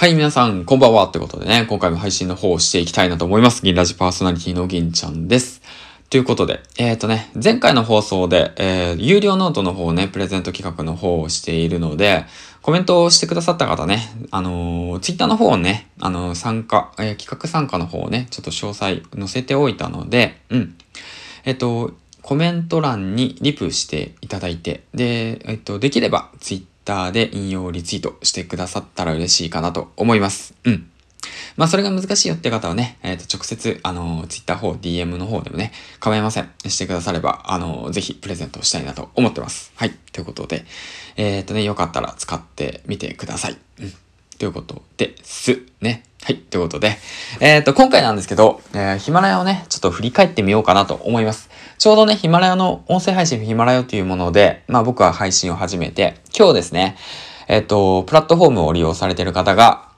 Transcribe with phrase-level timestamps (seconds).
[0.00, 1.04] はい、皆さん、こんばんは。
[1.04, 3.62] ってことでね、今回も配信の方をしていきたいなと思います。
[3.62, 5.60] 銀ラジパーソナリティの銀ちゃんです。
[6.08, 12.24] ということで、えっ、とね、前回の放送で、えー、有料ノートの方をね、プレゼント企画の方をしているので、
[12.62, 13.98] コメントをしてくださった方ね、
[14.30, 20.76] あのー、ツイッターの方をね、あのー参加、えー企画参加の方をね、ちょっと詳細載せておいたので、うん。
[21.44, 21.92] えっ、と、
[22.22, 30.54] コメント欄にリプしていただいて、で、えっ、と、できればツイッターで引用リツイートしてくださったら嬉しいかなと思います。
[30.64, 30.90] うん。
[31.56, 36.50] まあ、それが難しいよって方はね、えっ、と、直接、あの、ツイッター方、DM の方でもね、構いません。
[36.66, 39.72] してくだされば、あの、ぜひプレゼントしたいなと思ってます。
[39.76, 39.90] はい。
[40.12, 40.64] ということで、
[41.16, 43.58] えっ、とね、よかったら使ってみてください。
[43.80, 43.92] うん。
[44.38, 45.60] ということです。
[45.82, 46.04] ね。
[46.22, 46.36] はい。
[46.36, 46.96] ということで、
[47.40, 51.49] えっ、と、今回なんですけど、えーヒマラヤをね、ちょっと振り返ってみようかなと思います。
[51.80, 56.98] ちょうどね、ヒマラヤの音声配信ヒマラヤというもので、まあ僕は配信を始めて、今日ですね、
[57.48, 59.88] えっ、と、プラットフォームを利用されている方が、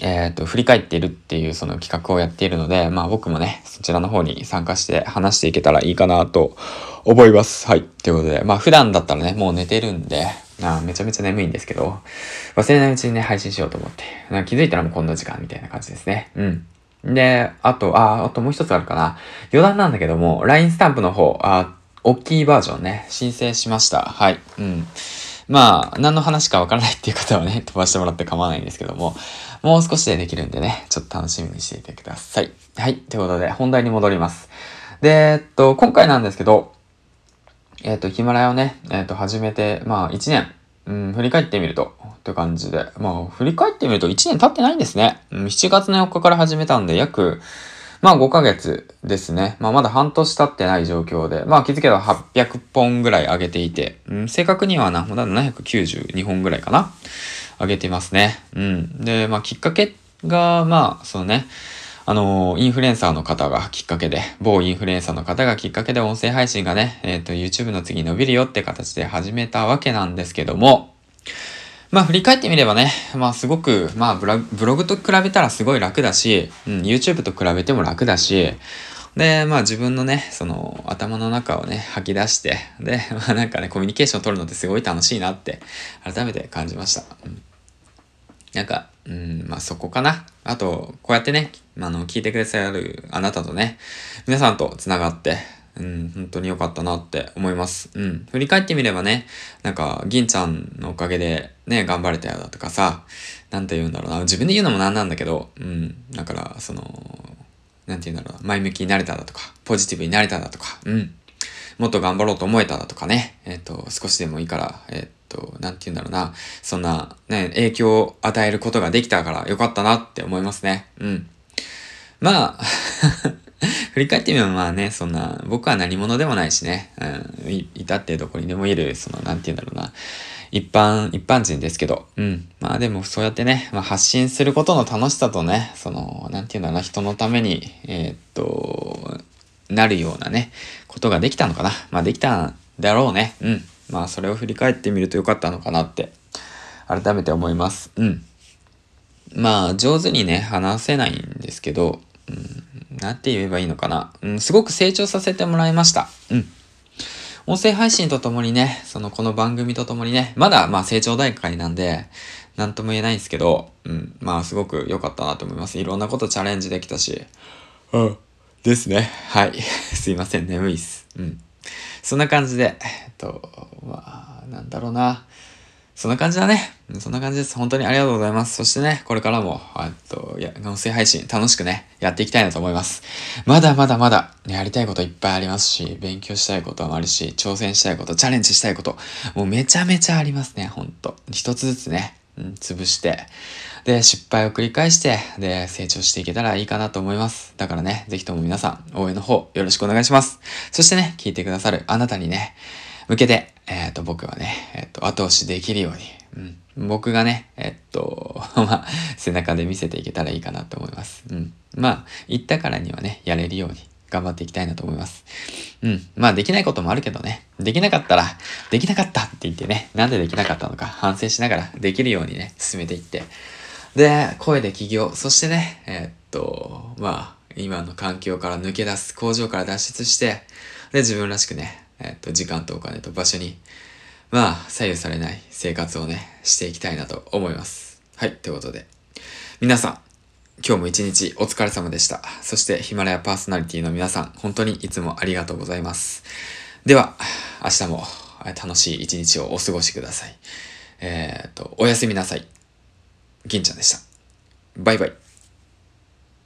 [0.00, 6.56] えっ、と、振り返っているっていうその企画をやっているので、まあ僕もね、そちらの方に参加して話していけたらいいかなと
[7.04, 7.66] 思います。
[7.66, 7.82] はい。
[7.82, 10.28] ということで、まあ普段だったらね、もう寝てるんで、
[10.62, 11.98] あめちゃめちゃ眠いんですけど、
[12.54, 16.30] 忘れないうちにね、配信しようと思って、なんか気づいたらもうこんな時間みたいな感じですね。
[16.36, 16.66] うん。
[17.04, 19.18] で、あと、あ、あともう一つあるかな。
[19.52, 24.02] 余談なんだけども、LINE スタンプの方、あ、大きいバージョンね、申請しました。
[24.02, 24.40] はい。
[24.58, 24.86] うん。
[25.48, 29.16] まあ、何の話かわからないっていう方はね、 飛ばしてもらって構わないんですけども、
[29.62, 32.52] もう少しでできるんでね、ちょっと楽しみにしていてください。
[32.76, 32.96] はい。
[32.96, 34.48] ということで、本題に戻ります。
[35.00, 36.72] で、えっと、今回なんですけど、
[37.82, 40.52] えっと、ヒマラヤをね、えっと、始めて、まあ、1年、
[40.86, 45.20] うん、振り返ってみると、という感じで、まあ、振り返ってみると1年経ってないんですね。
[45.30, 47.40] うん7月の4日から始めたんで、約、
[48.02, 49.56] まあ5ヶ月ですね。
[49.58, 56.92] まあまだ半年経ってない状況で、まあ気づけば800本ぐらい上げていて、うん、正確にはな、まだ792本ぐらいかな
[57.58, 58.38] 上げてますね。
[58.54, 59.04] うん。
[59.04, 61.46] で、まあきっかけが、まあ、そのね、
[62.08, 70.94] あのインフルエンサーの方がきっかけで、某インフルエンサーの方がきっかけで音声配信がね、えっ、と、YouTube の次伸びるよって形で始めたわけなんですけども、
[71.90, 78.54] まあ振り返ってみればね、まあすごく、まあブログブログと比べたらすごい楽だし、うん、YouTube と比べても楽だし、
[79.16, 85.58] で、まあ自分のね、その頭の中をね、吐き出して、で、まあなんかね、コミュニケーションを取るのってすごい楽しいなって、
[86.04, 87.02] 改めて感じました。
[87.24, 87.42] うん
[88.56, 90.24] なんか、うん、まあそこかな。
[90.46, 93.78] あと、こうやってね、あの、聞いてくださるあなたとね、
[94.26, 95.36] 皆さんと繋がって、
[95.76, 97.90] うん、本当に良かったなって思います。
[97.94, 98.26] うん。
[98.30, 99.26] 振り返ってみればね、
[99.62, 103.04] なんか、銀ちゃんのおかげでね、頑張れたよだとかさ、
[103.50, 104.20] なんて言うんだろうな。
[104.20, 105.96] 自分で言うのもなんなんだけど、うん。
[106.12, 106.82] だから、その、
[107.86, 108.48] なんて言うんだろうな。
[108.48, 111.14] 前向きになれただとか、ポジティブになれただとか、うん。
[111.78, 113.38] もっと頑張ろうと思えただとかね。
[113.44, 116.34] えっ、と、少しでもいいから、えっ、と、なんて言うんだろうな。
[116.62, 120.86] そんな、ね、影響を与えることができたからよかったなって思いますね。
[120.98, 121.28] うん。
[122.20, 122.64] まあ、
[123.94, 126.92] 振り返ってみればまあね、そんな、僕は何者でもないしね、
[127.44, 129.92] うん、いいたってどこにでもいる、その、なんて言うんだろうな。
[130.50, 132.48] 一般、一般人ですけど、うん。
[132.60, 139.20] まあでもそうやってね、まあ、発信することの楽しさとね、その、なんて言うんだろうな、人のために、えーっと、
[139.68, 140.52] なるようなね、
[140.86, 141.70] ことができたのかな。
[141.90, 143.34] まあできたんだろうね。
[143.40, 143.64] うん。
[143.90, 146.12] まあそれを振り返ってみるとよかったのかなって、
[146.86, 147.90] 改めて思います。
[147.96, 148.24] うん。
[149.34, 154.12] まあ上手にね、話せないんですけど、うん、なて言えばいいのかな。
[154.22, 156.08] うん、すごく成長させてもらいました。
[156.30, 156.46] うん。
[157.48, 162.06] 音声配信とともにね、そのこの番組とともにね、まだまあ成長段階なんで、
[162.56, 165.78] なんとも言えないんですけど、うん、まあすごく良かったなと思います。
[165.78, 167.24] いろんなことチャレンジできたし、
[167.92, 168.18] うん、
[168.62, 169.10] ですね。
[169.28, 169.60] はい。
[169.62, 171.06] すいません、眠いっす。
[171.16, 171.40] うん。
[172.06, 173.42] そんな感じで、えっと、
[173.82, 175.24] まあ、なんだろうな。
[175.96, 176.70] そんな感じだね。
[177.00, 177.56] そんな感じです。
[177.56, 178.54] 本当にありがとうございます。
[178.54, 183.02] そしてね、これからも、えっと、や、音声配信楽しくね、やっていきたいなと思います。
[183.44, 188.96] まだまだまだ、やりたいこといっぱいありますし、勉強したいこともあるし、挑戦したいこと、チャレンジしたいこと、
[189.34, 191.16] もうめちゃめちゃありますね、ほんと。
[191.32, 193.26] 一つずつね、うん、潰して、
[193.84, 197.54] で、失敗を繰り返して、で、成長していけたらいいかなと思います。
[197.56, 200.40] だからね、ぜひとも皆さん、応援の方、よろしくお願いします。
[200.72, 202.54] そしてね、聞いてくださるあなたにね、
[203.08, 205.92] 向けて、えっ、と、僕はね、えっ、と、後押しできるよう
[206.40, 208.86] に、うん、僕がね、えっ、と、 まあ、
[209.16, 211.24] 背中で見せていけたらいいかなと思います。
[211.30, 211.52] うん。
[211.76, 213.78] まあ、言ったからにはね、やれるように
[214.10, 215.24] 頑張っていきたいなと思います。
[215.82, 216.06] うん。
[216.16, 218.24] まあ、できないこともあるけどね、できなかったら、
[218.70, 223.24] できなかったって言ってね、なんでできなかったのか反省しながら、できるようにね、進めていって、
[223.94, 230.42] で、声で起業、そしてね、えーっと、まあ、今の環境から抜け出す、工場から脱出して、
[230.92, 233.58] で、自分らしくね、えーっと、時間とお金と場所に、
[234.30, 238.02] まあ、左右されない生活をね、していきたいなと思います。
[238.16, 238.86] はい、ということで、
[239.60, 239.98] 皆さん、
[240.64, 242.22] 今日も一日お疲れ様でした。
[242.40, 246.24] そしてヒマラヤパーソナリティの皆さん、本当にいつもありがとうございます。
[246.86, 247.14] では、
[247.62, 248.04] 明日も
[248.44, 250.34] 楽しい一日をお過ごしください。
[251.00, 252.46] えっ、と、おやすみなさい。
[253.44, 253.98] 銀ちゃんでした。
[254.78, 255.25] バイバイ。